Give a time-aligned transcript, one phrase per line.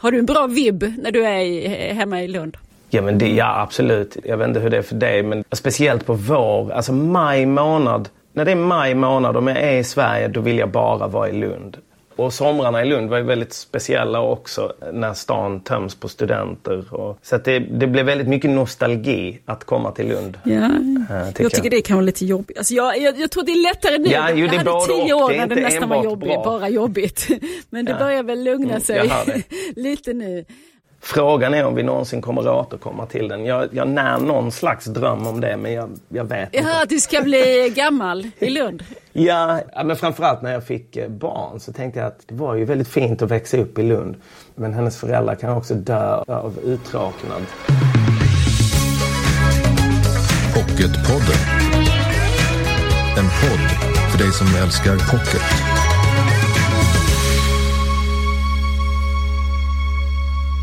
[0.00, 2.56] Har du en bra vibb när du är i, hemma i Lund?
[2.90, 4.16] Ja, men det, ja, absolut.
[4.24, 8.08] Jag vet inte hur det är för dig, men speciellt på vår, alltså maj månad.
[8.32, 11.28] När det är maj månad, och jag är i Sverige, då vill jag bara vara
[11.28, 11.76] i Lund.
[12.20, 16.94] Och somrarna i Lund var ju väldigt speciella också när stan töms på studenter.
[16.94, 20.38] Och, så det, det blev väldigt mycket nostalgi att komma till Lund.
[20.44, 21.70] Ja, äh, jag tycker jag.
[21.70, 22.58] det kan vara lite jobbigt.
[22.58, 24.08] Alltså jag, jag, jag tror det är lättare nu.
[24.08, 27.28] Ja, jo, det jag hade tio år när det nästan var jobbigt, bara jobbigt.
[27.70, 27.98] Men det ja.
[27.98, 29.12] börjar väl lugna mm, sig
[29.76, 30.44] lite nu.
[31.02, 33.44] Frågan är om vi någonsin kommer att återkomma till den.
[33.44, 36.82] Jag, jag när någon slags dröm om det, men jag, jag vet ja, inte.
[36.82, 38.84] att du ska bli gammal i Lund?
[39.12, 42.64] ja, men framförallt när jag fick eh, barn så tänkte jag att det var ju
[42.64, 44.16] väldigt fint att växa upp i Lund.
[44.54, 47.42] Men hennes föräldrar kan också dö av uttråknad.
[50.54, 51.40] Pocketpodden.
[53.18, 55.69] En podd för dig som älskar pocket.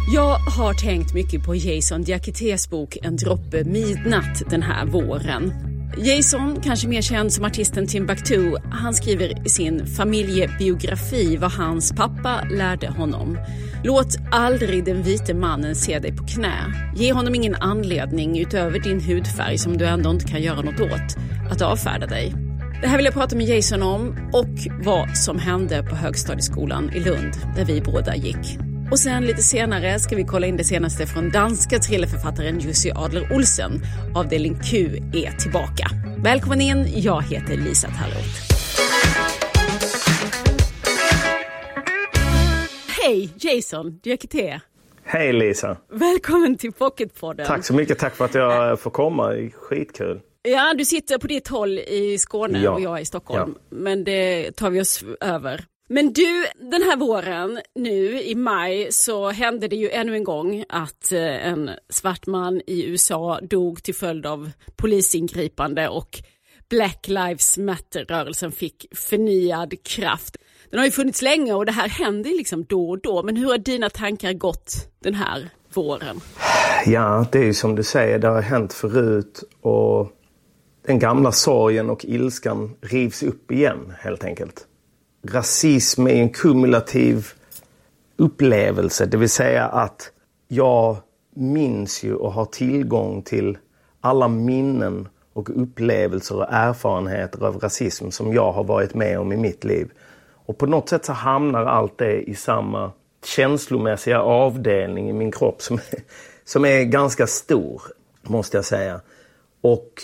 [0.10, 5.54] Jag har tänkt mycket på Jason Diakités bok En droppe midnatt den här våren.
[5.98, 12.42] Jason, kanske mer känd som artisten Timbuktu, han skriver i sin familjebiografi vad hans pappa
[12.52, 13.38] lärde honom.
[13.84, 16.56] Låt aldrig den vite mannen se dig på knä.
[16.96, 21.18] Ge honom ingen anledning utöver din hudfärg som du ändå inte kan göra något åt
[21.52, 22.34] att avfärda dig.
[22.82, 27.00] Det här vill jag prata med Jason om och vad som hände på högstadieskolan i
[27.00, 28.67] Lund där vi båda gick.
[28.92, 33.36] Och sen lite senare ska vi kolla in det senaste från danska thrillerförfattaren Jussi Adler
[33.36, 33.72] Olsen.
[34.16, 35.88] Avdelning Q är tillbaka.
[36.24, 38.42] Välkommen in, jag heter Lisa Tallroth.
[43.02, 44.60] Hej Jason Diakité.
[45.04, 45.78] Hej Lisa.
[45.92, 47.48] Välkommen till Pocketpodden.
[47.48, 49.50] Tack så mycket, tack för att jag får komma.
[49.54, 50.20] Skitkul.
[50.42, 52.72] Ja, du sitter på ditt håll i Skåne ja.
[52.72, 53.56] och jag i Stockholm.
[53.56, 53.78] Ja.
[53.78, 55.66] Men det tar vi oss över.
[55.90, 60.66] Men du, den här våren nu i maj så hände det ju ännu en gång
[60.70, 66.20] att eh, en svart man i USA dog till följd av polisingripande och
[66.70, 70.38] Black Lives Matter-rörelsen fick förnyad kraft.
[70.70, 73.24] Den har ju funnits länge och det här händer liksom då och då.
[73.24, 76.22] Men hur har dina tankar gått den här våren?
[76.86, 80.12] Ja, det är ju som du säger, det har hänt förut och
[80.86, 84.68] den gamla sorgen och ilskan rivs upp igen helt enkelt
[85.28, 87.28] rasism är en kumulativ
[88.18, 89.06] upplevelse.
[89.06, 90.12] Det vill säga att
[90.48, 90.98] jag
[91.36, 93.58] minns ju och har tillgång till
[94.02, 99.38] alla minnen och upplevelser och erfarenheter av rasism som jag har varit med om i
[99.38, 99.92] mitt liv.
[100.46, 102.92] Och på något sätt så hamnar allt det i samma
[103.26, 105.80] känslomässiga avdelning i min kropp som,
[106.46, 107.82] som är ganska stor,
[108.22, 109.02] måste jag säga.
[109.62, 110.04] Och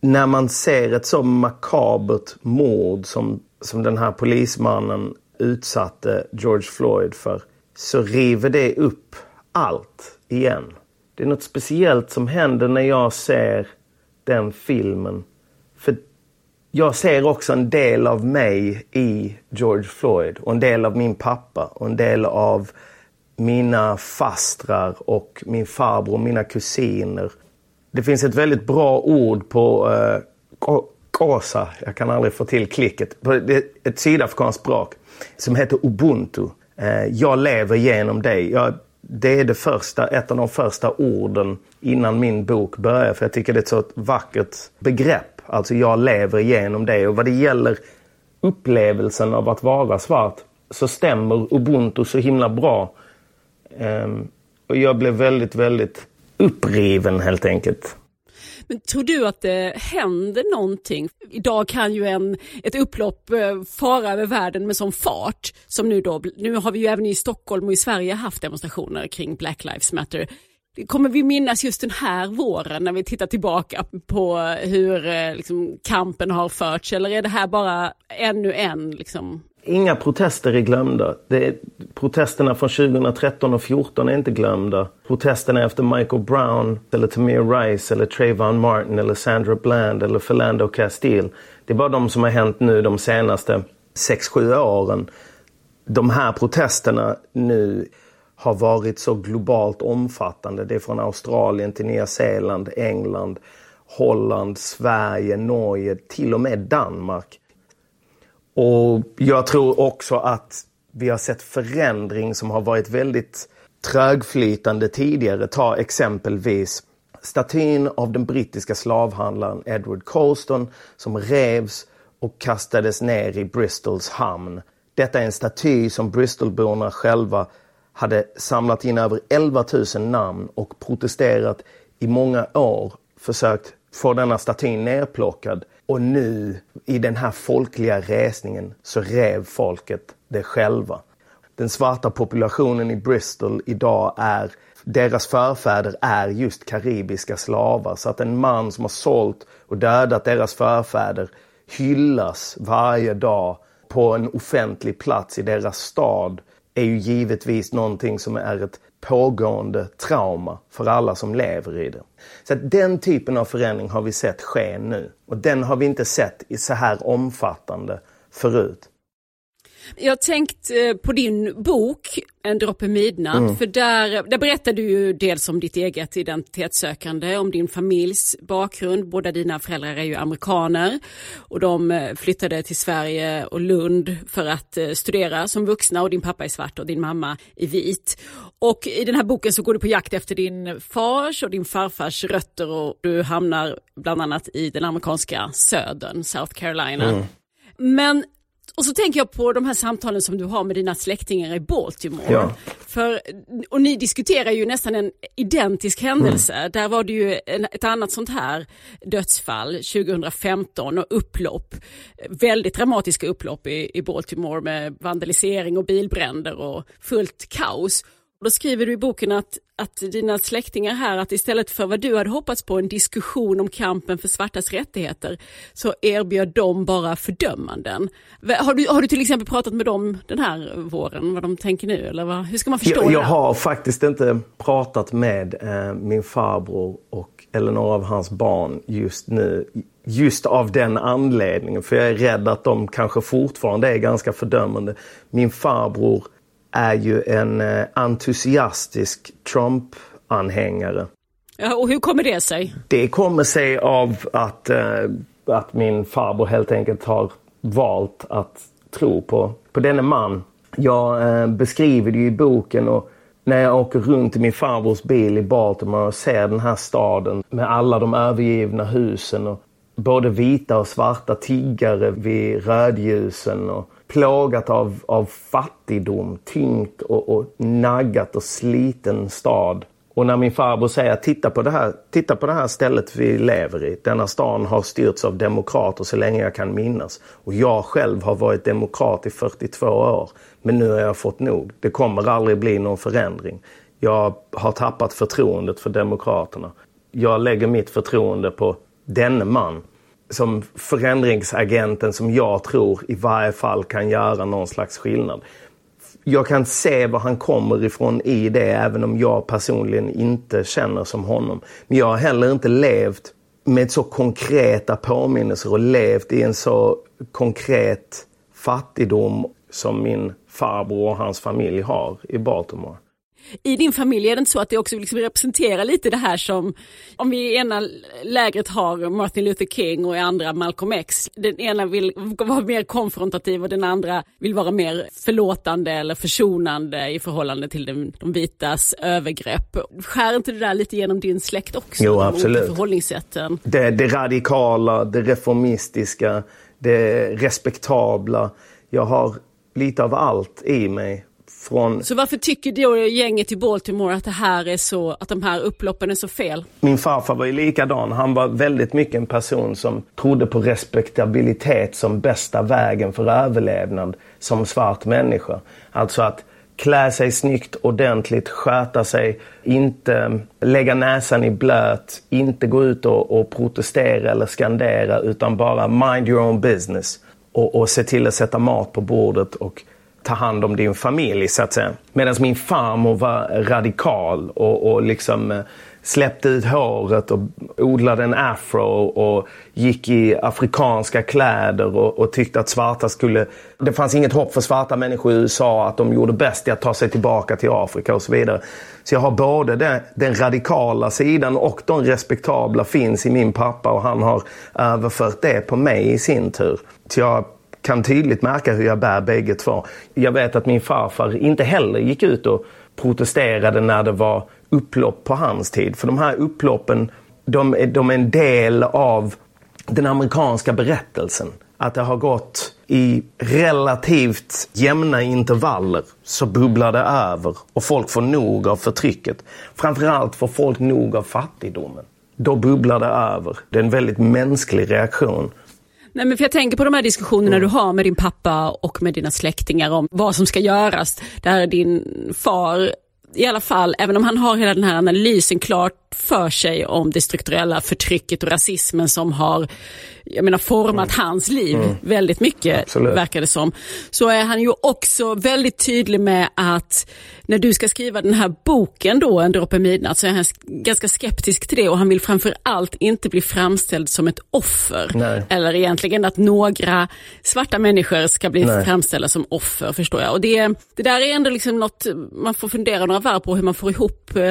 [0.00, 7.14] när man ser ett så makabert mord som som den här polismannen utsatte George Floyd
[7.14, 7.42] för
[7.74, 9.16] så river det upp
[9.52, 10.64] allt igen.
[11.14, 13.68] Det är något speciellt som händer när jag ser
[14.24, 15.24] den filmen.
[15.76, 15.96] För
[16.70, 21.14] jag ser också en del av mig i George Floyd och en del av min
[21.14, 22.70] pappa och en del av
[23.36, 27.32] mina fastrar och min farbror och mina kusiner.
[27.90, 30.20] Det finns ett väldigt bra ord på eh,
[31.20, 34.94] Xhosa, jag kan aldrig få till klicket, det är ett sydafrikanskt språk
[35.36, 36.46] som heter ubuntu.
[36.76, 38.50] Eh, jag lever genom dig.
[38.50, 43.24] Jag, det är det första, ett av de första orden innan min bok börjar för
[43.24, 45.42] jag tycker det är ett så vackert begrepp.
[45.46, 47.78] Alltså jag lever genom dig och vad det gäller
[48.40, 50.36] upplevelsen av att vara svart
[50.70, 52.92] så stämmer ubuntu så himla bra.
[53.78, 54.28] Ehm,
[54.66, 57.96] och jag blev väldigt, väldigt uppriven helt enkelt.
[58.70, 61.08] Men tror du att det händer någonting?
[61.30, 66.00] Idag kan ju en, ett upplopp eh, fara över världen med sån fart som nu
[66.00, 69.64] då, nu har vi ju även i Stockholm och i Sverige haft demonstrationer kring Black
[69.64, 70.28] Lives Matter.
[70.86, 75.78] Kommer vi minnas just den här våren när vi tittar tillbaka på hur eh, liksom,
[75.84, 81.14] kampen har förts eller är det här bara ännu en liksom, Inga protester är glömda.
[81.28, 81.54] Är,
[81.94, 84.88] protesterna från 2013 och 2014 är inte glömda.
[85.06, 90.68] Protesterna efter Michael Brown, eller Tamir Rice, eller Trayvon Martin, eller Sandra Bland, eller Philando
[90.68, 91.28] Castile.
[91.64, 93.62] Det är bara de som har hänt nu de senaste
[93.94, 95.10] 6-7 åren.
[95.86, 97.88] De här protesterna nu
[98.36, 100.64] har varit så globalt omfattande.
[100.64, 103.38] Det är från Australien till Nya Zeeland, England,
[103.98, 107.39] Holland, Sverige, Norge, till och med Danmark.
[108.54, 113.48] Och jag tror också att vi har sett förändring som har varit väldigt
[113.92, 115.46] trögflytande tidigare.
[115.46, 116.82] Ta exempelvis
[117.22, 121.86] statyn av den brittiska slavhandlaren Edward Colston som revs
[122.20, 124.62] och kastades ner i Bristols hamn.
[124.94, 127.46] Detta är en staty som Bristolborna själva
[127.92, 129.64] hade samlat in över 11
[129.94, 131.62] 000 namn och protesterat
[131.98, 135.64] i många år, försökt får denna statyn nerplockad.
[135.86, 141.00] Och nu i den här folkliga resningen så rev folket det själva.
[141.54, 144.50] Den svarta populationen i Bristol idag är
[144.84, 147.96] deras förfäder är just karibiska slavar.
[147.96, 151.30] Så att en man som har sålt och dödat deras förfäder
[151.78, 153.58] hyllas varje dag
[153.88, 156.40] på en offentlig plats i deras stad
[156.74, 162.02] är ju givetvis någonting som är ett pågående trauma för alla som lever i det.
[162.44, 165.12] Så att den typen av förändring har vi sett ske nu.
[165.26, 168.00] Och den har vi inte sett i så här omfattande
[168.30, 168.88] förut.
[169.96, 173.56] Jag har tänkt eh, på din bok En droppe midnatt, mm.
[173.56, 179.08] för där, där berättar du ju dels om ditt eget identitetssökande, om din familjs bakgrund.
[179.08, 180.98] Båda dina föräldrar är ju amerikaner
[181.36, 186.10] och de eh, flyttade till Sverige och Lund för att eh, studera som vuxna och
[186.10, 188.20] din pappa är svart och din mamma är vit.
[188.58, 191.64] Och i den här boken så går du på jakt efter din fars och din
[191.64, 197.10] farfars rötter och du hamnar bland annat i den amerikanska södern, South Carolina.
[197.10, 197.24] Mm.
[197.78, 198.24] Men
[198.74, 201.60] och så tänker jag på de här samtalen som du har med dina släktingar i
[201.60, 202.32] Baltimore.
[202.32, 202.54] Ja.
[202.86, 203.20] För,
[203.70, 206.52] och ni diskuterar ju nästan en identisk händelse.
[206.52, 206.70] Mm.
[206.70, 207.32] Där var det ju
[207.72, 208.66] ett annat sånt här
[209.06, 211.74] dödsfall 2015 och upplopp.
[212.30, 218.04] Väldigt dramatiska upplopp i, i Baltimore med vandalisering och bilbränder och fullt kaos.
[218.44, 222.16] Då skriver du i boken att, att dina släktingar här, att istället för vad du
[222.16, 225.38] hade hoppats på en diskussion om kampen för svartas rättigheter,
[225.72, 228.08] så erbjöd de bara fördömanden.
[228.58, 231.86] Har du, har du till exempel pratat med dem den här våren, vad de tänker
[231.86, 232.06] nu?
[232.06, 233.12] Eller vad, hur ska man förstå jag, det?
[233.12, 238.82] Jag har faktiskt inte pratat med eh, min farbror och, eller några av hans barn
[238.86, 239.70] just nu.
[240.04, 244.94] Just av den anledningen, för jag är rädd att de kanske fortfarande är ganska fördömande.
[245.30, 246.24] Min farbror
[246.72, 251.06] är ju en eh, entusiastisk Trump-anhängare.
[251.56, 252.74] Ja, och hur kommer det sig?
[252.88, 255.10] Det kommer sig av att, eh,
[255.46, 260.44] att min farbror helt enkelt har valt att tro på, på denne man.
[260.76, 263.10] Jag eh, beskriver det i boken och
[263.44, 267.42] när jag åker runt i min farbrors bil i Baltimore och ser den här staden
[267.50, 269.62] med alla de övergivna husen och
[269.96, 277.54] både vita och svarta tiggare vid rödljusen och plågat av, av fattigdom, tyngt och, och
[277.56, 279.84] naggat och sliten stad.
[280.14, 283.38] Och när min farbror säger titta på, det här, titta på det här stället vi
[283.38, 283.96] lever i.
[284.04, 287.20] Denna stan har styrts av demokrater så länge jag kan minnas.
[287.44, 290.30] Och jag själv har varit demokrat i 42 år.
[290.62, 291.72] Men nu har jag fått nog.
[291.80, 293.62] Det kommer aldrig bli någon förändring.
[293.98, 296.70] Jag har tappat förtroendet för demokraterna.
[297.10, 299.82] Jag lägger mitt förtroende på denne man
[300.30, 305.40] som förändringsagenten som jag tror i varje fall kan göra någon slags skillnad.
[306.24, 311.04] Jag kan se var han kommer ifrån i det även om jag personligen inte känner
[311.04, 311.60] som honom.
[311.88, 316.96] Men jag har heller inte levt med så konkreta påminnelser och levt i en så
[317.32, 322.96] konkret fattigdom som min farbror och hans familj har i Baltimore
[323.62, 326.36] i din familj är det inte så att det också liksom representerar lite det här
[326.36, 326.74] som,
[327.16, 327.82] om vi i ena
[328.22, 331.30] lägret har Martin Luther King och i andra Malcolm X.
[331.36, 337.08] Den ena vill vara mer konfrontativ och den andra vill vara mer förlåtande eller försonande
[337.08, 339.76] i förhållande till de, de vitas övergrepp.
[340.04, 342.04] Skär inte det där lite genom din släkt också?
[342.04, 342.66] Jo, absolut.
[342.66, 343.58] Förhållningssätten?
[343.62, 346.42] Det, det radikala, det reformistiska,
[346.78, 348.50] det respektabla.
[348.90, 349.34] Jag har
[349.74, 351.26] lite av allt i mig
[351.60, 352.04] från...
[352.04, 355.60] Så varför tycker då gänget i Baltimore att det här är så, att de här
[355.60, 356.64] upploppen är så fel?
[356.80, 358.12] Min farfar var ju likadan.
[358.12, 364.16] Han var väldigt mycket en person som trodde på respektabilitet som bästa vägen för överlevnad
[364.38, 365.60] som svart människa.
[365.92, 366.44] Alltså att
[366.76, 373.40] klä sig snyggt, ordentligt, sköta sig, inte lägga näsan i blöt, inte gå ut och,
[373.40, 377.18] och protestera eller skandera utan bara mind your own business
[377.52, 379.82] och, och se till att sätta mat på bordet och
[380.22, 381.90] ta hand om din familj så att säga.
[382.12, 385.60] Medan min farmor var radikal och, och liksom eh,
[386.02, 387.38] släppte ut håret och
[387.76, 393.46] odlade en afro och gick i afrikanska kläder och, och, tyckte att svarta skulle...
[393.78, 396.80] Det fanns inget hopp för svarta människor i USA att de gjorde bäst i att
[396.80, 398.60] ta sig tillbaka till Afrika och så vidare.
[399.04, 403.90] Så jag har både det, den radikala sidan och de respektabla finns i min pappa
[403.90, 404.42] och han har
[404.74, 406.80] överfört det på mig i sin tur.
[407.08, 407.44] Så jag
[407.82, 409.84] kan tydligt märka hur jag bär bägge två.
[410.14, 412.64] Jag vet att min farfar inte heller gick ut och
[412.96, 415.96] protesterade när det var upplopp på hans tid.
[415.96, 417.10] För de här upploppen,
[417.44, 419.34] de är, de är en del av
[419.86, 421.48] den amerikanska berättelsen.
[421.82, 428.20] att det har gått i relativt jämna intervaller så bubblar det över och folk får
[428.20, 429.44] nog av förtrycket.
[429.74, 432.04] Framförallt får folk nog av fattigdomen.
[432.36, 433.58] Då bubblar det över.
[433.70, 435.50] Det är en väldigt mänsklig reaktion.
[436.12, 437.68] Nej, men för jag tänker på de här diskussionerna mm.
[437.68, 441.20] du har med din pappa och med dina släktingar om vad som ska göras.
[441.42, 442.04] Där din
[442.38, 442.94] far
[443.34, 447.10] i alla fall, även om han har hela den här analysen klart för sig om
[447.10, 449.68] det strukturella förtrycket och rasismen som har
[450.24, 451.26] jag menar, format mm.
[451.26, 451.96] hans liv mm.
[452.00, 453.14] väldigt mycket, Absolut.
[453.14, 453.72] verkar det som.
[454.10, 457.10] Så är han ju också väldigt tydlig med att
[457.42, 461.08] när du ska skriva den här boken då, En droppe midnatt, så är han ganska
[461.08, 465.10] skeptisk till det och han vill framför allt inte bli framställd som ett offer.
[465.14, 465.42] Nej.
[465.48, 467.08] Eller egentligen att några
[467.42, 468.84] svarta människor ska bli Nej.
[468.84, 470.32] framställda som offer, förstår jag.
[470.32, 473.62] Och det, det där är ändå liksom något, man får fundera några varv på hur
[473.62, 474.42] man får ihop eh,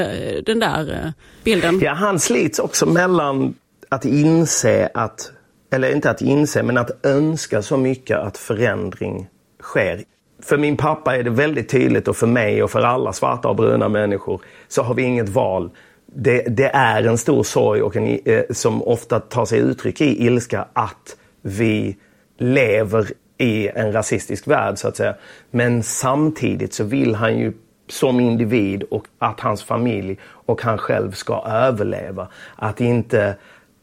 [0.46, 1.12] den där eh,
[1.50, 1.80] bilden.
[1.80, 3.54] Ja, han slits också mellan
[3.90, 5.32] att inse att
[5.72, 9.28] eller inte att inse, men att önska så mycket att förändring
[9.62, 10.04] sker.
[10.44, 13.56] För min pappa är det väldigt tydligt och för mig och för alla svarta och
[13.56, 15.70] bruna människor så har vi inget val.
[16.06, 20.26] Det, det är en stor sorg och en, eh, som ofta tar sig uttryck i
[20.26, 21.98] ilska att vi
[22.38, 25.16] lever i en rasistisk värld så att säga.
[25.52, 27.54] Men samtidigt så vill han ju
[27.90, 32.28] som individ och att hans familj och han själv ska överleva.
[32.56, 33.36] Att inte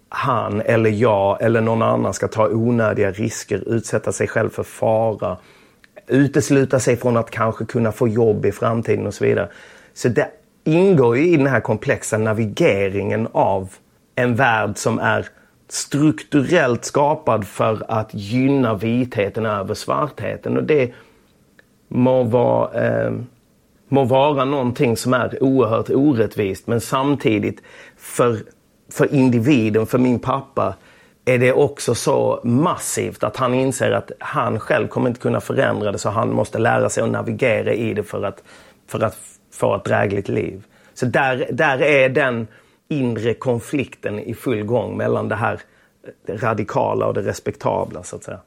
[0.09, 5.37] han eller jag eller någon annan ska ta onödiga risker, utsätta sig själv för fara,
[6.07, 9.49] utesluta sig från att kanske kunna få jobb i framtiden och så vidare.
[9.95, 10.29] Så det
[10.65, 13.75] ingår ju i den här komplexa navigeringen av
[14.15, 15.27] en värld som är
[15.69, 20.57] strukturellt skapad för att gynna vitheten över svartheten.
[20.57, 20.93] Och det
[21.89, 23.13] må vara, eh,
[23.89, 27.63] må vara någonting som är oerhört orättvist men samtidigt
[27.97, 28.39] för
[28.89, 30.75] för individen, för min pappa,
[31.25, 35.93] är det också så massivt att han inser att han själv kommer inte kunna förändra
[35.93, 38.43] det så han måste lära sig att navigera i det för att,
[38.89, 39.19] för att
[39.53, 40.65] få ett drägligt liv.
[40.95, 42.47] Så där, där är den
[42.89, 45.61] inre konflikten i full gång mellan det här
[46.27, 48.41] eh, radikala och det respektabla så att säga.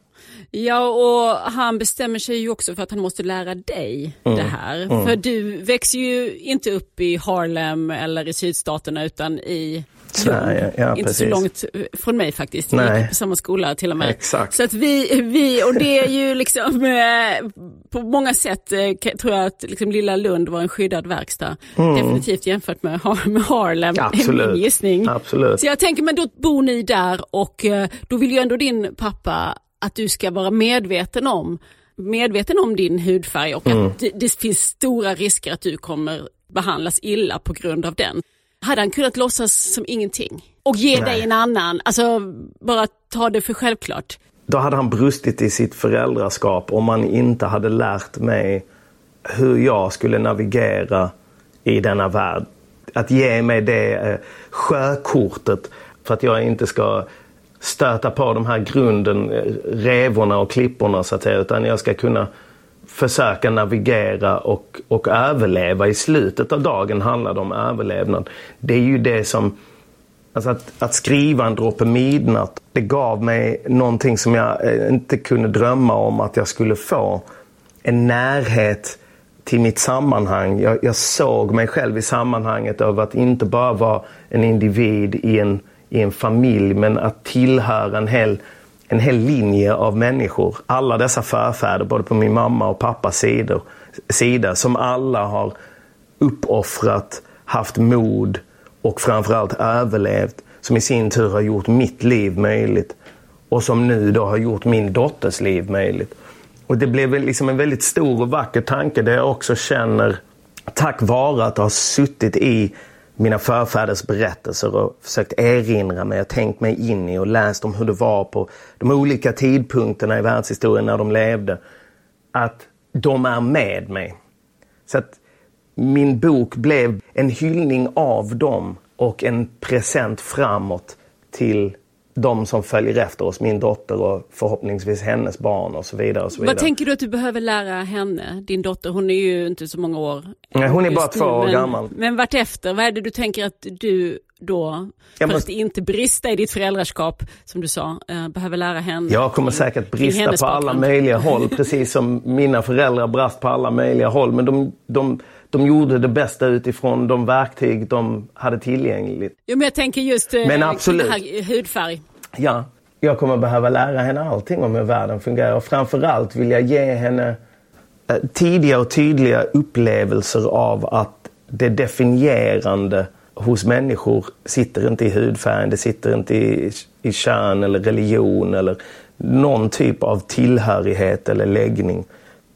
[0.51, 4.37] Ja, och han bestämmer sig ju också för att han måste lära dig mm.
[4.37, 4.81] det här.
[4.81, 5.05] Mm.
[5.05, 10.89] För du växer ju inte upp i Harlem eller i sydstaterna utan i Sverige, ja,
[10.89, 11.17] Inte precis.
[11.17, 12.73] så långt från mig faktiskt.
[12.73, 14.09] Vi gick på samma skola till och med.
[14.09, 14.53] Exakt.
[14.53, 19.33] Så att vi, vi och det är ju liksom eh, på många sätt eh, tror
[19.33, 21.57] jag att liksom lilla Lund var en skyddad verkstad.
[21.75, 21.95] Mm.
[21.95, 24.47] Definitivt jämfört med, med Harlem, Absolut.
[24.47, 25.07] min gissning.
[25.09, 25.59] Absolut.
[25.59, 28.95] Så jag tänker, men då bor ni där och eh, då vill ju ändå din
[28.95, 31.59] pappa att du ska vara medveten om
[31.95, 33.87] medveten om din hudfärg och mm.
[33.87, 38.21] att det, det finns stora risker att du kommer behandlas illa på grund av den
[38.61, 41.13] hade han kunnat låtsas som ingenting och ge Nej.
[41.13, 42.19] dig en annan, alltså
[42.59, 44.19] bara ta det för självklart.
[44.45, 48.65] Då hade han brustit i sitt föräldraskap om han inte hade lärt mig
[49.23, 51.09] hur jag skulle navigera
[51.63, 52.45] i denna värld.
[52.93, 54.17] Att ge mig det eh,
[54.49, 55.69] sjökortet
[56.03, 57.05] för att jag inte ska
[57.59, 61.93] stöta på de här grunden, eh, revorna och klipporna så att säga, utan jag ska
[61.93, 62.27] kunna
[62.87, 65.87] försöka navigera och, och överleva.
[65.87, 68.29] I slutet av dagen handlar det om överlevnad.
[68.59, 69.57] Det är ju det som...
[70.33, 75.17] Alltså att, att skriva en droppe midnatt, det gav mig någonting som jag eh, inte
[75.17, 77.21] kunde drömma om att jag skulle få.
[77.83, 78.97] En närhet
[79.43, 80.59] till mitt sammanhang.
[80.59, 85.39] Jag, jag såg mig själv i sammanhanget av att inte bara vara en individ i
[85.39, 85.59] en,
[85.89, 88.37] i en familj men att tillhöra en hel
[88.91, 90.57] en hel linje av människor.
[90.65, 93.61] Alla dessa förfäder, både på min mamma och pappas sidor,
[94.09, 95.53] sida, som alla har
[96.19, 98.39] uppoffrat, haft mod
[98.81, 100.35] och framförallt överlevt.
[100.61, 102.95] Som i sin tur har gjort mitt liv möjligt.
[103.49, 106.13] Och som nu då har gjort min dotters liv möjligt.
[106.67, 110.17] Och det blev liksom en väldigt stor och vacker tanke där jag också känner,
[110.73, 112.75] tack vare att ha suttit i
[113.19, 117.73] mina förfäders berättelser och försökt erinra mig och tänkt mig in i och läst om
[117.73, 121.57] hur det var på de olika tidpunkterna i världshistorien när de levde.
[122.31, 124.15] Att de är med mig.
[124.85, 125.19] Så att
[125.75, 130.97] min bok blev en hyllning av dem och en present framåt
[131.31, 131.75] till
[132.21, 136.23] de som följer efter oss, min dotter och förhoppningsvis hennes barn och så vidare.
[136.23, 136.55] Och så vidare.
[136.55, 138.89] Vad tänker du att du behöver lära henne, din dotter?
[138.89, 140.25] Hon är ju inte så många år.
[140.55, 141.89] Nej, hon är bara två år men, gammal.
[141.95, 145.37] Men vartefter, vad är det du tänker att du då, för måste...
[145.37, 149.13] att inte brista i ditt föräldraskap, som du sa, äh, behöver lära henne?
[149.13, 153.71] Jag kommer säkert brista på alla möjliga håll, precis som mina föräldrar brast på alla
[153.71, 154.31] möjliga håll.
[154.31, 159.33] Men de, de de gjorde det bästa utifrån de verktyg de hade tillgängligt.
[159.47, 161.11] Jo, men jag tänker just eh, men absolut.
[161.47, 162.01] hudfärg.
[162.37, 162.65] Ja,
[162.99, 166.93] jag kommer behöva lära henne allting om hur världen fungerar och framförallt vill jag ge
[166.93, 167.35] henne
[168.07, 175.69] eh, tidiga och tydliga upplevelser av att det definierande hos människor sitter inte i hudfärgen,
[175.69, 176.71] det sitter inte i,
[177.01, 178.77] i kön eller religion eller
[179.17, 182.05] någon typ av tillhörighet eller läggning.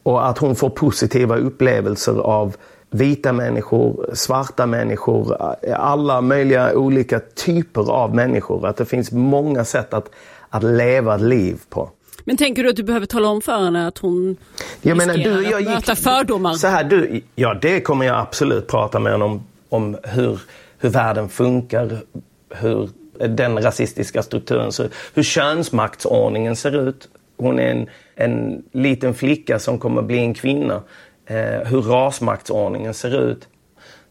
[0.04, 2.56] Och att hon får positiva upplevelser av
[2.94, 5.38] vita människor, svarta människor,
[5.76, 8.68] alla möjliga olika typer av människor.
[8.68, 10.10] Att det finns många sätt att,
[10.50, 11.90] att leva ett liv på.
[12.26, 14.38] Men tänker du att du behöver tala om för henne att hon
[14.82, 16.54] jag menar, du, jag gick, att möta fördomar?
[16.54, 20.40] Så här, du, ja, det kommer jag absolut prata med henne om, om hur,
[20.80, 22.00] hur världen funkar,
[22.50, 22.90] hur
[23.28, 27.10] den rasistiska strukturen ser ut, hur könsmaktsordningen ser ut.
[27.38, 30.82] Hon är en, en liten flicka som kommer bli en kvinna.
[31.26, 33.48] Eh, hur rasmaktsordningen ser ut.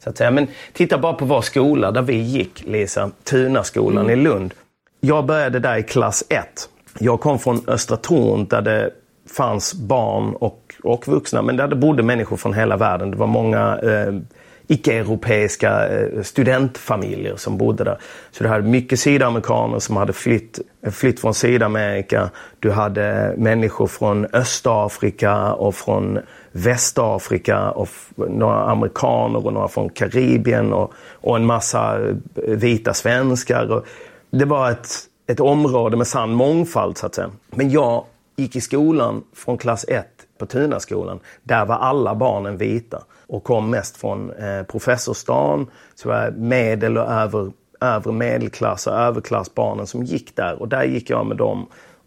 [0.05, 0.31] Så att säga.
[0.31, 4.21] Men titta bara på vår skola där vi gick, Lisa, Tunaskolan mm.
[4.21, 4.55] i Lund.
[5.01, 6.69] Jag började där i klass 1.
[6.99, 8.91] Jag kom från Östra Torn där det
[9.37, 13.11] fanns barn och, och vuxna, men där det bodde människor från hela världen.
[13.11, 14.15] Det var många eh,
[14.73, 17.99] icke-europeiska eh, studentfamiljer som bodde där.
[18.31, 20.61] Så du hade mycket sydamerikaner som hade flytt,
[20.91, 22.31] flytt från Sydamerika.
[22.61, 26.19] Du hade människor från Östafrika och från
[26.53, 32.13] Västafrika och några amerikaner och några från Karibien och, och en massa eh,
[32.47, 33.73] vita svenskar.
[33.73, 33.87] Och
[34.31, 34.89] det var ett,
[35.27, 37.31] ett område med sann mångfald så att säga.
[37.51, 38.05] Men jag
[38.37, 40.07] gick i skolan från klass 1
[40.39, 41.21] på Tunaskolan.
[41.43, 47.11] Där var alla barnen vita och kom mest från eh, professorstan, så var medel och
[47.11, 50.61] över, övre medelklass och överklassbarnen som gick där.
[50.61, 51.67] Och där gick jag med dem.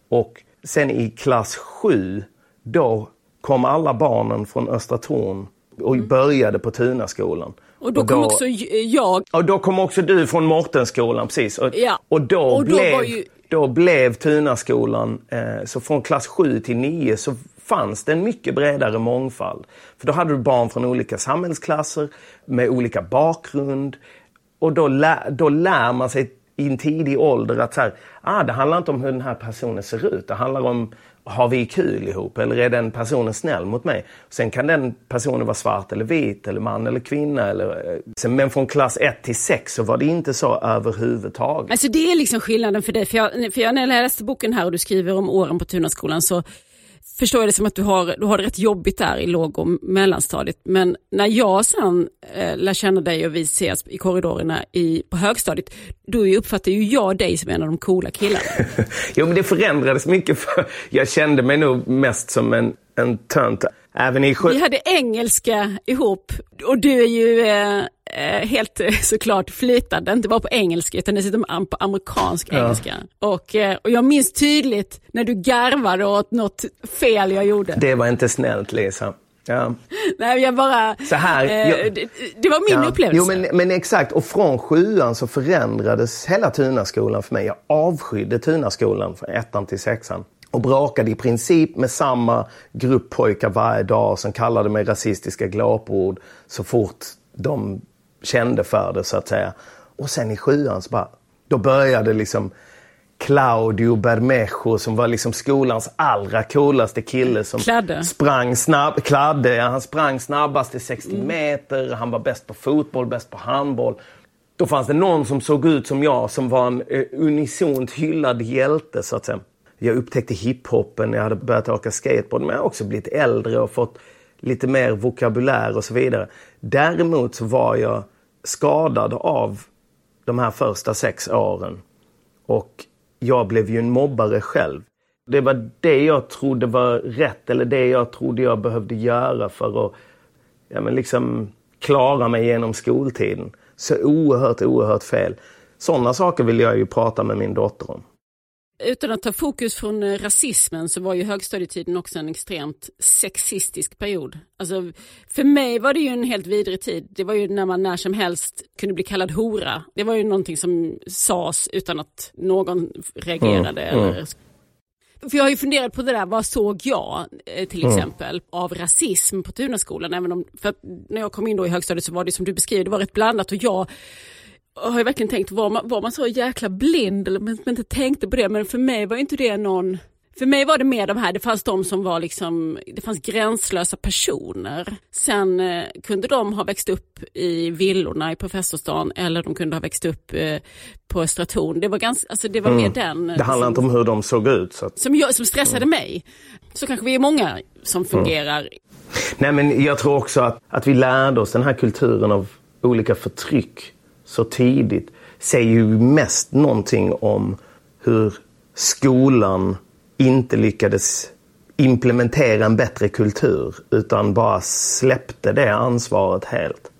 [0.10, 2.24] Och sen i klass 7,
[2.63, 3.10] då
[3.41, 5.48] kom alla barnen från Östra Torn
[5.82, 6.08] och mm.
[6.08, 7.53] började på Tunaskolan.
[7.79, 8.46] Och då, och då kom också
[8.86, 9.24] jag.
[9.34, 11.58] Och då kom också du från Mortenskolan, precis.
[11.58, 12.00] Och, ja.
[12.10, 16.77] och, då, och då, blev, ju då blev Tunaskolan, eh, så från klass 7 till
[16.77, 19.65] 9 så fanns det en mycket bredare mångfald.
[19.97, 22.09] För då hade du barn från olika samhällsklasser
[22.45, 23.97] med olika bakgrund.
[24.59, 28.43] Och då, lär, då lär man sig i en tidig ålder att så här, ah,
[28.43, 30.27] det handlar inte om hur den här personen ser ut.
[30.27, 30.91] Det handlar om,
[31.25, 34.05] har vi kul ihop eller är den personen snäll mot mig?
[34.29, 37.48] Sen kan den personen vara svart eller vit eller man eller kvinna.
[37.48, 41.72] Eller, eh, men från klass 1 till 6 så var det inte så överhuvudtaget.
[41.72, 43.05] Alltså det är liksom skillnaden för dig.
[43.05, 45.66] För jag, för jag när jag läste boken här och du skriver om åren på
[45.66, 46.44] Tunaskolan så
[47.20, 49.59] förstår jag det som att du har, du har det rätt jobbigt där i låg
[49.59, 50.57] och mellanstadiet.
[50.63, 55.18] Men när jag sen eh, lär känna dig och vi ses i korridorerna i, på
[55.18, 55.74] högstadiet,
[56.07, 58.46] då uppfattar ju jag dig som en av de coola killarna.
[59.15, 63.65] jo men det förändrades mycket för jag kände mig nog mest som en, en tönt.
[63.98, 66.31] Även i Vi hade engelska ihop
[66.63, 67.83] och du är ju eh,
[68.15, 72.57] eh helt eh, såklart flytande, inte bara på engelska utan dessutom på amerikansk ja.
[72.57, 72.93] engelska.
[73.19, 76.65] Och, eh, och jag minns tydligt när du garvade åt något
[76.99, 77.73] fel jag gjorde.
[77.77, 79.13] Det var inte snällt Lisa.
[79.47, 79.73] Ja.
[80.19, 80.95] Nej, jag bara...
[81.09, 82.07] Så här, eh, jag, det,
[82.41, 82.89] det, var min ja.
[82.89, 83.33] upplevelse.
[83.33, 84.11] Jo, men, men, exakt.
[84.11, 87.45] Och från sjuan så förändrades hela Tunaskolan för mig.
[87.45, 93.49] Jag avskydde Tunaskolan från ettan till sexan och brakade i princip med samma grupp pojkar
[93.49, 97.81] varje dag som kallade mig rasistiska glåpord så fort de
[98.25, 99.53] kände för det så att säga.
[99.98, 101.07] Och sen i sjuan så bara,
[101.48, 102.51] då började liksom
[103.18, 108.03] Claudio Bermejo som var liksom skolans allra coolaste kille som Kladde.
[108.03, 111.27] sprang snabb, Kladde, han sprang snabbast i 60 mm.
[111.27, 113.96] meter, han var bäst på fotboll, bäst på handboll.
[114.55, 118.42] Då fanns det någon som såg ut som jag som var en uh, unisont hyllad
[118.42, 119.40] hjälte så att säga
[119.77, 122.42] jag upptäckte hiphopen jag hade börjat åka skateboard.
[122.42, 123.98] Men jag har också blivit äldre och fått
[124.40, 126.27] lite mer vokabulär och så vidare.
[126.59, 128.03] Däremot så var jag
[128.46, 129.62] skadad av
[130.25, 131.81] de här första sex åren.
[132.46, 132.86] Och
[133.20, 134.81] jag blev ju en mobbare själv.
[135.31, 139.86] Det var det jag trodde var rätt eller det jag trodde jag behövde göra för
[139.86, 139.92] att
[140.70, 143.51] ja, men liksom klara mig genom skoltiden.
[143.75, 145.36] Så oerhört, oerhört fel.
[145.77, 148.03] Sådana saker vill jag ju prata med min dotter om.
[148.79, 153.98] Utan att ta fokus från eh, rasismen så var ju högstadietiden också en extremt sexistisk
[153.98, 154.40] period.
[154.59, 154.92] Alltså,
[155.27, 157.07] för mig var det ju en helt vidrig tid.
[157.09, 159.83] Det var ju när man när som helst kunde bli kallad hora.
[159.96, 163.81] Det var ju någonting som sades utan att någon reagerade.
[163.81, 164.16] Mm, mm.
[164.16, 164.25] Eller...
[165.29, 167.98] För jag har ju funderat på det där, vad såg jag eh, till mm.
[167.98, 170.14] exempel av rasism på Tunaskolan?
[170.14, 170.74] Även om, för
[171.09, 173.00] när jag kom in då i högstadiet så var det som du beskriver, det var
[173.00, 173.88] rätt blandat och jag
[174.75, 178.27] har jag verkligen tänkt, var man, var man så jäkla blind eller man inte tänkte
[178.27, 179.98] på det, men för mig var inte det någon
[180.40, 183.22] För mig var det mer de här, det fanns de som var liksom, det fanns
[183.22, 184.94] gränslösa personer.
[185.11, 189.81] Sen eh, kunde de ha växt upp i villorna i Professorsstaden eller de kunde ha
[189.81, 190.59] växt upp eh,
[191.07, 191.79] på Östra Torn.
[191.79, 192.83] Det var, ganska, alltså det var mm.
[192.83, 193.27] mer den.
[193.27, 194.74] Det handlar liksom, inte om hur de såg ut.
[194.74, 195.00] Så att...
[195.00, 195.90] som, jag, som stressade mm.
[195.90, 196.24] mig.
[196.74, 198.09] Så kanske vi är många som mm.
[198.09, 198.59] fungerar.
[198.59, 198.70] Mm.
[199.38, 202.48] Nej men jag tror också att, att vi lärde oss den här kulturen av
[202.81, 203.95] olika förtryck
[204.25, 205.09] så tidigt
[205.40, 207.57] säger ju mest någonting om
[208.03, 208.33] hur
[208.74, 209.77] skolan
[210.18, 211.31] inte lyckades
[211.77, 216.92] implementera en bättre kultur utan bara släppte det ansvaret helt.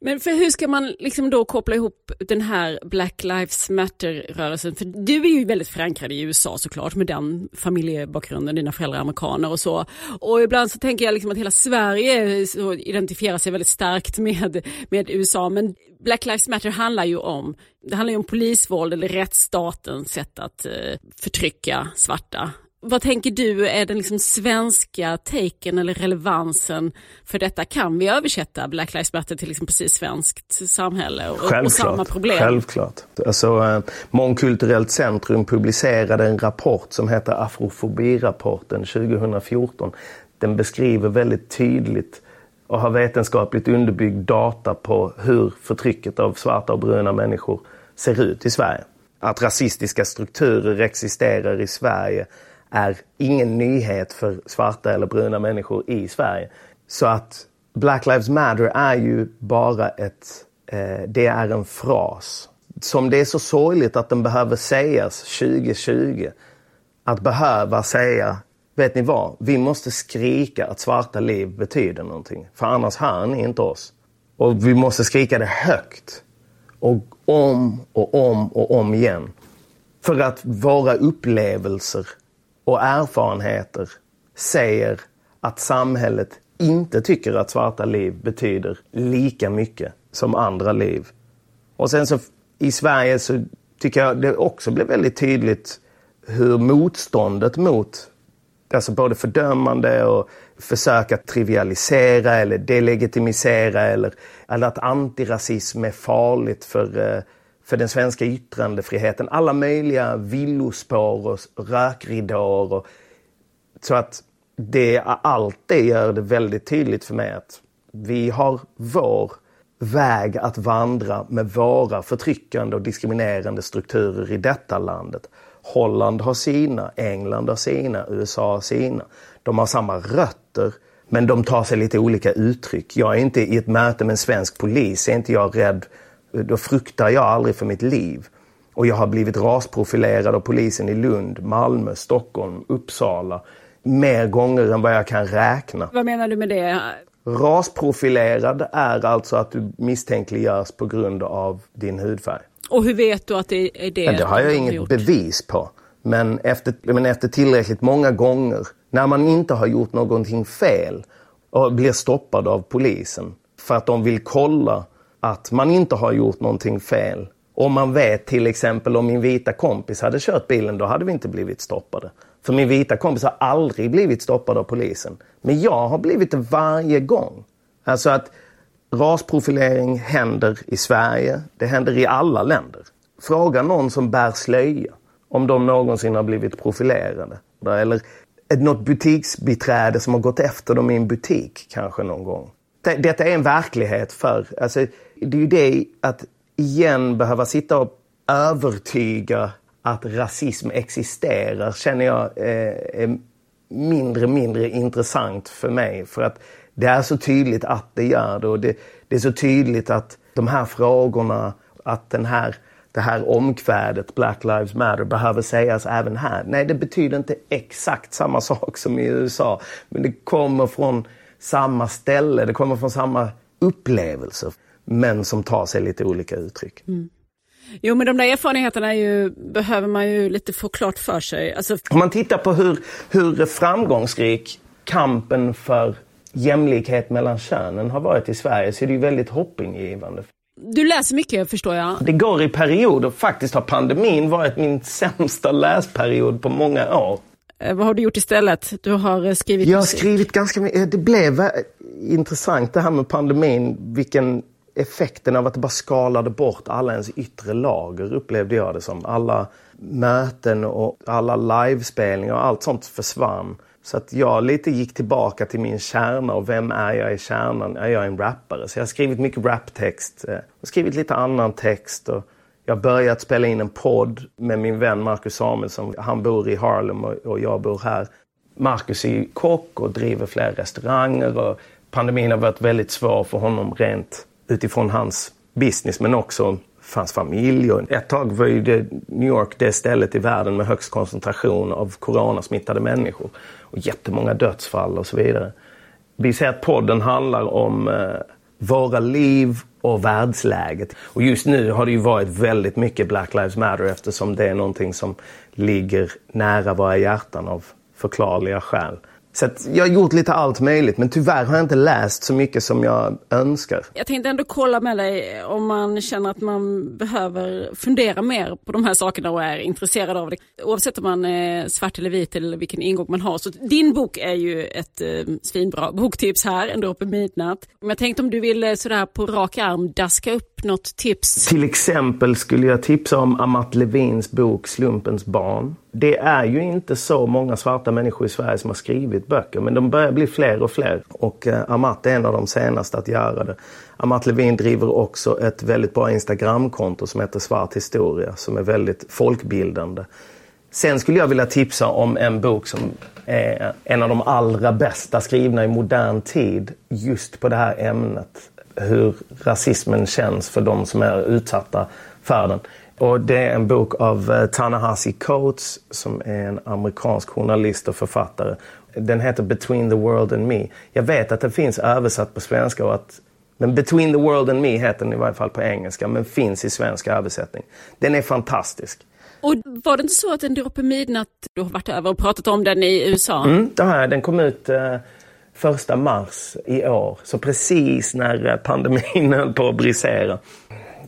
[0.00, 4.74] Men för hur ska man liksom då koppla ihop den här Black Lives Matter-rörelsen?
[4.74, 9.00] För du är ju väldigt förankrad i USA såklart med den familjebakgrunden, dina föräldrar är
[9.00, 9.84] amerikaner och så.
[10.20, 12.46] Och ibland så tänker jag liksom att hela Sverige
[12.78, 15.48] identifierar sig väldigt starkt med, med USA.
[15.48, 17.54] Men Black Lives Matter handlar ju om,
[17.88, 22.52] det handlar ju om polisvåld eller rättsstatens sätt att eh, förtrycka svarta
[22.88, 26.92] vad tänker du är den liksom svenska taken eller relevansen
[27.24, 27.64] för detta?
[27.64, 32.38] Kan vi översätta Black Lives Matter till liksom precis svenskt samhälle och, och samma problem?
[32.38, 33.00] Självklart.
[33.26, 39.92] Alltså, eh, Mångkulturellt centrum publicerade en rapport som heter Afrofobirapporten 2014.
[40.38, 42.22] Den beskriver väldigt tydligt
[42.66, 47.60] och har vetenskapligt underbyggd data på hur förtrycket av svarta och bruna människor
[47.96, 48.84] ser ut i Sverige.
[49.20, 52.26] Att rasistiska strukturer existerar i Sverige
[52.76, 56.50] är ingen nyhet för svarta eller bruna människor i Sverige.
[56.86, 60.26] Så att Black Lives Matter är ju bara ett,
[60.66, 62.48] eh, det är en fras.
[62.80, 66.30] Som det är så sorgligt att den behöver sägas 2020.
[67.04, 68.36] Att behöva säga,
[68.74, 69.36] vet ni vad?
[69.38, 72.48] Vi måste skrika att svarta liv betyder någonting.
[72.54, 73.92] För annars hör ni inte oss.
[74.36, 76.22] Och vi måste skrika det högt.
[76.80, 79.32] Och om och om och om igen.
[80.04, 82.06] För att våra upplevelser
[82.66, 83.88] och erfarenheter
[84.34, 85.00] säger
[85.40, 91.06] att samhället inte tycker att svarta liv betyder lika mycket som andra liv.
[91.76, 92.18] Och sen så
[92.58, 93.44] i Sverige så
[93.80, 95.80] tycker jag det också blev väldigt tydligt
[96.26, 98.10] hur motståndet mot
[98.74, 104.14] alltså både fördömande och försök att trivialisera eller delegitimisera eller,
[104.48, 107.22] eller att antirasism är farligt för eh,
[107.66, 109.28] för den svenska yttrandefriheten.
[109.28, 112.72] Alla möjliga villospår och rökridåer.
[112.72, 112.86] Och,
[113.82, 114.22] så att
[114.56, 117.60] det, allt det gör det väldigt tydligt för mig att
[117.92, 119.32] vi har vår
[119.78, 125.28] väg att vandra med våra förtryckande och diskriminerande strukturer i detta landet.
[125.62, 129.04] Holland har sina, England har sina, USA har sina.
[129.42, 130.74] De har samma rötter
[131.08, 132.96] men de tar sig lite olika uttryck.
[132.96, 135.86] Jag är inte i ett möte med en svensk polis, är inte jag rädd
[136.42, 138.26] då fruktar jag aldrig för mitt liv.
[138.74, 143.42] Och jag har blivit rasprofilerad av polisen i Lund, Malmö, Stockholm, Uppsala.
[143.82, 145.90] Mer gånger än vad jag kan räkna.
[145.92, 146.80] Vad menar du med det?
[147.26, 152.42] Rasprofilerad är alltså att du misstänkliggörs på grund av din hudfärg.
[152.70, 154.06] Och hur vet du att det är det?
[154.06, 154.88] Men det har jag inget gjort?
[154.88, 155.70] bevis på.
[156.02, 161.04] Men efter, men efter tillräckligt många gånger, när man inte har gjort någonting fel
[161.50, 164.84] och blir stoppad av polisen för att de vill kolla
[165.30, 167.28] att man inte har gjort någonting fel.
[167.54, 171.12] Om man vet till exempel om min vita kompis hade kört bilen, då hade vi
[171.12, 172.10] inte blivit stoppade.
[172.46, 175.16] För min vita kompis har aldrig blivit stoppad av polisen.
[175.42, 177.44] Men jag har blivit det varje gång.
[177.84, 178.30] Alltså att
[178.94, 182.82] rasprofilering händer i Sverige, det händer i alla länder.
[183.22, 184.92] Fråga någon som bär slöja
[185.28, 187.38] om de någonsin har blivit profilerade.
[187.66, 188.00] Eller
[188.58, 192.50] något butiksbiträde som har gått efter dem i en butik kanske någon gång.
[192.94, 196.24] Detta är en verklighet för, alltså, det är ju det att
[196.56, 199.50] igen behöva sitta och övertyga
[199.82, 203.18] att rasism existerar känner jag eh, är
[203.68, 206.06] mindre mindre intressant för mig.
[206.06, 206.38] För att
[206.74, 208.76] det är så tydligt att det gör det och det,
[209.08, 212.56] det är så tydligt att de här frågorna, att den här,
[212.92, 216.44] det här omkvädet Black Lives Matter behöver sägas även här.
[216.46, 219.60] Nej, det betyder inte exakt samma sak som i USA.
[219.88, 221.06] Men det kommer från
[221.46, 223.28] samma ställe, det kommer från samma
[223.58, 224.52] upplevelser
[224.84, 226.82] men som tar sig lite olika uttryck.
[226.88, 227.08] Mm.
[227.82, 231.54] Jo men de där erfarenheterna ju, behöver man ju lite få klart för sig.
[231.54, 231.78] Alltså...
[231.90, 232.78] Om man tittar på hur,
[233.10, 235.94] hur framgångsrik kampen för
[236.32, 240.24] jämlikhet mellan könen har varit i Sverige så är det ju väldigt hoppingivande.
[240.60, 241.96] Du läser mycket förstår jag.
[242.00, 243.10] Det går i perioder.
[243.10, 247.20] Faktiskt har pandemin varit min sämsta läsperiod på många år.
[247.58, 248.72] Eh, vad har du gjort istället?
[248.82, 250.78] Du har eh, skrivit Jag har skrivit ganska mycket.
[250.78, 251.50] Eh, det blev
[252.00, 253.76] intressant det här med pandemin.
[253.80, 254.42] Vilken
[254.74, 259.06] effekten av att det bara skalade bort alla ens yttre lager upplevde jag det som.
[259.06, 259.46] Alla
[259.78, 263.56] möten och alla livespelningar och allt sånt försvann.
[263.82, 267.76] Så att jag lite gick tillbaka till min kärna och vem är jag i kärnan?
[267.76, 268.68] Är jag en rappare?
[268.68, 270.24] Så jag har skrivit mycket raptext
[270.60, 272.08] och skrivit lite annan text.
[272.08, 272.28] Och
[272.66, 275.94] jag har börjat spela in en podd med min vän Marcus Samuelsson.
[275.98, 278.06] Han bor i Harlem och jag bor här.
[278.56, 283.74] Marcus är kock och driver flera restauranger och pandemin har varit väldigt svår för honom
[283.74, 287.72] rent utifrån hans business men också för hans familj.
[287.72, 291.72] Och ett tag var ju det, New York det stället i världen med högst koncentration
[291.72, 293.30] av coronasmittade människor.
[293.60, 295.52] Och jättemånga dödsfall och så vidare.
[296.16, 297.94] Vi ser att podden handlar om eh,
[298.58, 300.94] våra liv och världsläget.
[300.98, 304.54] Och just nu har det ju varit väldigt mycket Black Lives Matter eftersom det är
[304.54, 305.14] någonting som
[305.52, 307.64] ligger nära våra hjärtan av
[307.96, 308.96] förklarliga skäl.
[309.36, 312.62] Så jag har gjort lite allt möjligt men tyvärr har jag inte läst så mycket
[312.62, 313.86] som jag önskar.
[313.94, 318.72] Jag tänkte ändå kolla med dig om man känner att man behöver fundera mer på
[318.72, 320.36] de här sakerna och är intresserad av det.
[320.64, 323.38] Oavsett om man är svart eller vit eller vilken ingång man har.
[323.38, 327.68] Så din bok är ju ett eh, svinbra boktips här, En uppe midnatt.
[327.80, 331.46] Men jag tänkte om du vill eh, sådär på rak arm daska upp något tips?
[331.46, 335.76] Till exempel skulle jag tipsa om Amat Levins bok Slumpens barn.
[335.92, 339.74] Det är ju inte så många svarta människor i Sverige som har skrivit böcker men
[339.74, 343.08] de börjar bli fler och fler och eh, Amat är en av de senaste att
[343.08, 343.56] göra det.
[343.96, 349.04] Amat Levin driver också ett väldigt bra Instagramkonto som heter Svart historia som är väldigt
[349.08, 350.04] folkbildande.
[350.70, 352.80] Sen skulle jag vilja tipsa om en bok som
[353.26, 358.50] är en av de allra bästa skrivna i modern tid just på det här ämnet
[358.76, 361.86] hur rasismen känns för de som är utsatta
[362.22, 362.60] för den.
[362.98, 367.96] Och det är en bok av uh, Ta-Nehisi Coates som är en amerikansk journalist och
[367.96, 368.54] författare.
[368.94, 370.66] Den heter Between the World and Me.
[370.92, 373.20] Jag vet att den finns översatt på svenska och att
[373.58, 376.64] men Between the World and Me heter den i varje fall på engelska men finns
[376.64, 377.62] i svensk översättning.
[377.98, 379.00] Den är fantastisk.
[379.40, 382.46] Och var det inte så att En droppe midnatt, du har varit över och pratat
[382.46, 383.44] om den i USA?
[383.44, 384.10] Mm, det har jag.
[384.10, 384.96] Den kom ut uh,
[385.56, 387.18] första mars i år.
[387.22, 390.38] Så precis när pandemin höll på att brisera.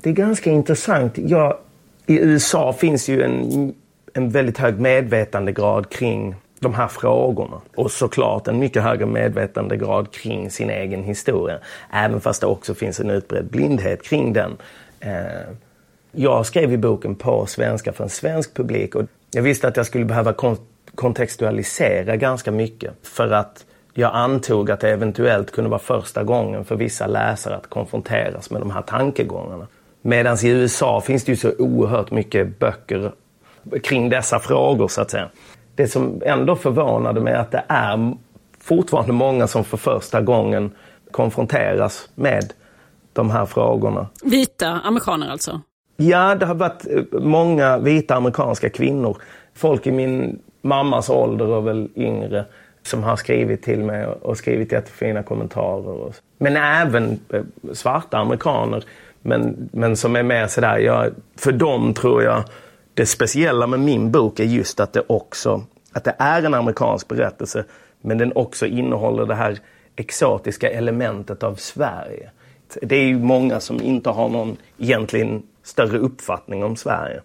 [0.02, 1.12] Det är ganska intressant.
[1.16, 1.60] Ja,
[2.06, 3.74] I USA finns ju en,
[4.14, 7.60] en väldigt hög medvetandegrad kring de här frågorna.
[7.74, 11.58] Och såklart en mycket högre medvetandegrad kring sin egen historia.
[11.92, 14.56] Även fast det också finns en utbredd blindhet kring den.
[15.00, 15.12] Eh,
[16.12, 19.86] jag skrev i boken på svenska för en svensk publik och jag visste att jag
[19.86, 20.34] skulle behöva
[20.94, 23.64] kontextualisera ganska mycket för att
[23.98, 28.60] jag antog att det eventuellt kunde vara första gången för vissa läsare att konfronteras med
[28.60, 29.66] de här tankegångarna.
[30.02, 33.12] Medan i USA finns det ju så oerhört mycket böcker
[33.82, 35.28] kring dessa frågor så att säga.
[35.74, 38.16] Det som ändå förvånade mig är att det är
[38.60, 40.70] fortfarande många som för första gången
[41.10, 42.52] konfronteras med
[43.12, 44.06] de här frågorna.
[44.22, 45.60] Vita amerikaner alltså?
[45.96, 49.16] Ja, det har varit eh, många vita amerikanska kvinnor.
[49.54, 52.44] Folk i min mammas ålder och väl yngre
[52.82, 56.12] som har skrivit till mig och skrivit jättefina kommentarer.
[56.38, 58.84] Men även eh, svarta amerikaner.
[59.22, 62.44] Men, men som är mer sådär, jag, för dem tror jag
[62.94, 65.62] det speciella med min bok är just att det också
[65.92, 67.64] att det är en amerikansk berättelse
[68.00, 69.58] men den också innehåller det här
[69.96, 72.30] exotiska elementet av Sverige.
[72.82, 77.20] Det är ju många som inte har någon egentligen större uppfattning om Sverige.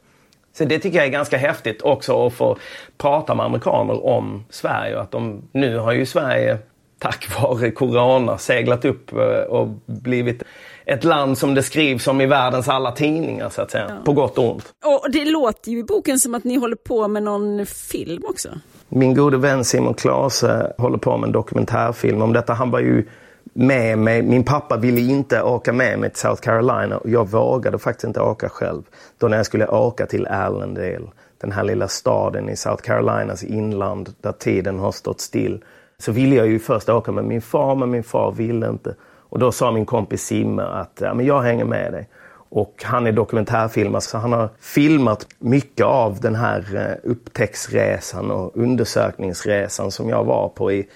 [0.58, 2.58] Så det tycker jag är ganska häftigt också att få
[2.98, 5.00] prata med amerikaner om Sverige.
[5.00, 6.58] Att de, nu har ju Sverige
[7.00, 9.18] tack vare Corona seglat upp eh,
[9.50, 10.44] och blivit
[10.86, 13.86] ett land som det skrivs om i världens alla tidningar så att säga.
[13.90, 13.96] Ja.
[14.06, 14.74] På gott och ont.
[14.86, 18.50] Och det låter ju i boken som att ni håller på med någon film också.
[18.90, 22.54] Min gode vän Simon Klase håller på med en dokumentärfilm om detta.
[22.54, 23.08] Han var ju
[23.54, 24.22] med mig.
[24.22, 28.22] Min pappa ville inte åka med mig till South Carolina och jag vågade faktiskt inte
[28.22, 28.84] åka själv.
[29.18, 34.14] Då när jag skulle åka till Allendale, den här lilla staden i South Carolinas inland
[34.22, 35.64] där tiden har stått still.
[35.98, 38.96] Så ville jag ju först åka med min far, men min far ville inte.
[39.30, 42.10] Och då sa min kompis Simme att ja, men jag hänger med dig.
[42.50, 48.58] Och han är dokumentärfilmare så han har filmat mycket av den här eh, upptäcktsresan och
[48.58, 50.88] undersökningsresan som jag var på i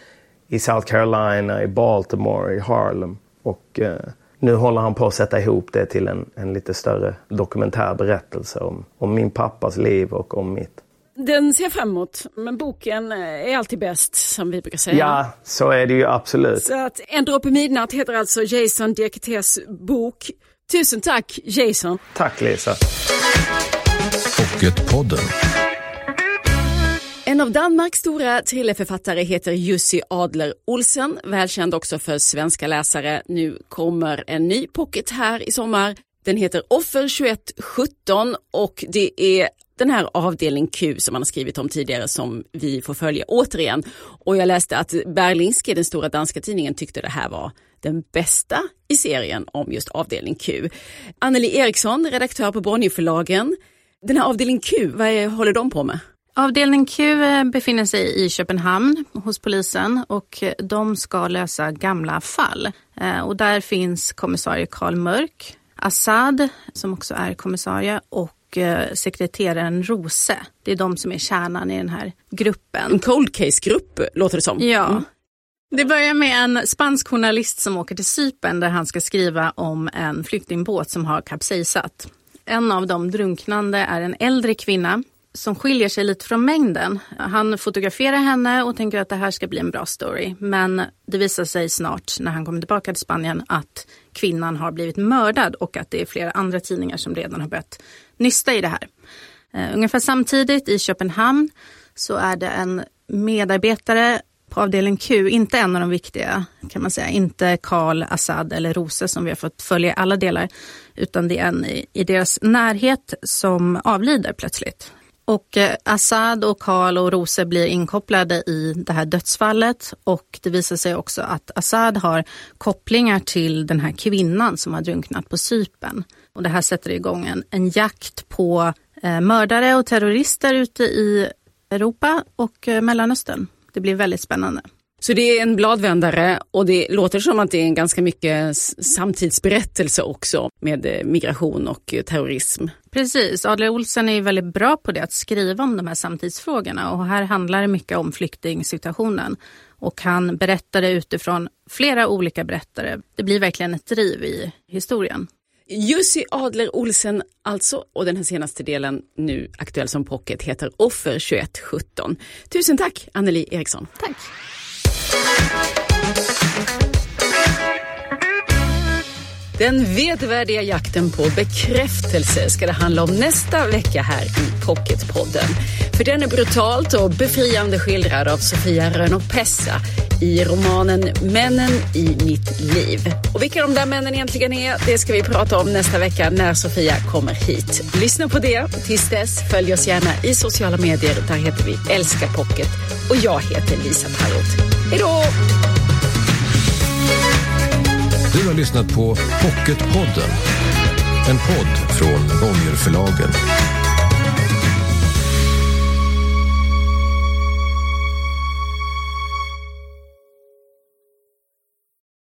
[0.47, 3.17] i South Carolina, i Baltimore, i Harlem.
[3.43, 3.95] Och eh,
[4.39, 8.59] nu håller han på att sätta ihop det till en, en lite större dokumentär berättelse
[8.59, 10.81] om, om min pappas liv och om mitt.
[11.15, 14.97] Den ser jag fram emot, men boken är alltid bäst som vi brukar säga.
[14.97, 16.63] Ja, så är det ju absolut.
[16.63, 20.31] Så att En droppe midnatt heter alltså Jason Diaketés bok.
[20.71, 21.97] Tusen tack Jason.
[22.13, 22.75] Tack Lisa.
[24.37, 25.19] Pocketpodden.
[27.37, 33.21] En av Danmarks stora thrillerförfattare heter Jussi Adler Olsen, välkänd också för svenska läsare.
[33.25, 35.95] Nu kommer en ny pocket här i sommar.
[36.25, 41.57] Den heter Offer 2117 och det är den här avdelning Q som man har skrivit
[41.57, 43.83] om tidigare som vi får följa återigen.
[44.25, 48.63] Och jag läste att Berlingske, den stora danska tidningen, tyckte det här var den bästa
[48.87, 50.69] i serien om just avdelning Q.
[51.19, 53.57] Anneli Eriksson, redaktör på Bonnierförlagen.
[54.01, 55.99] Den här avdelning Q, vad är, håller de på med?
[56.39, 62.71] Avdelning Q eh, befinner sig i Köpenhamn hos polisen och de ska lösa gamla fall.
[63.01, 69.83] Eh, och där finns kommissarie Karl Mörk, Assad som också är kommissarie och eh, sekreteraren
[69.83, 70.37] Rose.
[70.63, 72.91] Det är de som är kärnan i den här gruppen.
[72.91, 74.59] En cold case-grupp låter det som.
[74.59, 74.87] Ja.
[74.87, 75.03] Mm.
[75.75, 79.89] Det börjar med en spansk journalist som åker till Cypern där han ska skriva om
[79.93, 82.07] en flyktingbåt som har kapsejsat.
[82.45, 85.03] En av de drunknande är en äldre kvinna
[85.37, 86.99] som skiljer sig lite från mängden.
[87.17, 90.35] Han fotograferar henne och tänker att det här ska bli en bra story.
[90.39, 94.97] Men det visar sig snart när han kommer tillbaka till Spanien att kvinnan har blivit
[94.97, 97.81] mördad och att det är flera andra tidningar som redan har börjat
[98.17, 98.87] nysta i det här.
[99.53, 101.49] Eh, ungefär samtidigt i Köpenhamn
[101.95, 106.91] så är det en medarbetare på avdelning Q, inte en av de viktiga kan man
[106.91, 110.47] säga, inte Karl, Assad eller Rose som vi har fått följa i alla delar,
[110.95, 114.91] utan det är en i, i deras närhet som avlider plötsligt.
[115.27, 120.49] Och eh, Assad och Karl och Rose blir inkopplade i det här dödsfallet och det
[120.49, 122.23] visar sig också att Assad har
[122.57, 126.03] kopplingar till den här kvinnan som har drunknat på Sypen.
[126.33, 131.29] Och det här sätter igång en, en jakt på eh, mördare och terrorister ute i
[131.69, 133.47] Europa och eh, Mellanöstern.
[133.73, 134.61] Det blir väldigt spännande.
[135.01, 138.57] Så det är en bladvändare och det låter som att det är en ganska mycket
[138.57, 142.67] samtidsberättelse också med eh, migration och eh, terrorism.
[142.91, 147.05] Precis, Adler Olsen är väldigt bra på det att skriva om de här samtidsfrågorna och
[147.05, 149.35] här handlar det mycket om flyktingsituationen.
[149.79, 152.97] Och han berättar det utifrån flera olika berättare.
[153.15, 155.27] Det blir verkligen ett driv i historien.
[155.69, 161.19] Jussi Adler Olsen alltså och den här senaste delen nu aktuell som pocket heter Offer
[161.19, 162.15] 2117.
[162.49, 163.87] Tusen tack Anneli Eriksson.
[163.99, 164.17] Tack.
[169.57, 175.49] Den vedervärdiga jakten på bekräftelse ska det handla om nästa vecka här i Pocketpodden.
[175.93, 179.81] För den är brutalt och befriande skildrad av Sofia Rönn Pessa
[180.21, 183.13] i romanen Männen i mitt liv.
[183.33, 186.53] Och vilka de där männen egentligen är, det ska vi prata om nästa vecka när
[186.53, 187.83] Sofia kommer hit.
[188.01, 188.67] Lyssna på det.
[188.85, 191.15] Tills dess, följ oss gärna i sociala medier.
[191.27, 192.69] Där heter vi Älska Pocket
[193.09, 194.76] och jag heter Lisa Tallroth.
[194.89, 195.23] Hej då!
[198.33, 200.29] Du har lyssnat på Pocketpodden.
[201.29, 203.29] En podd från Bonnierförlagen.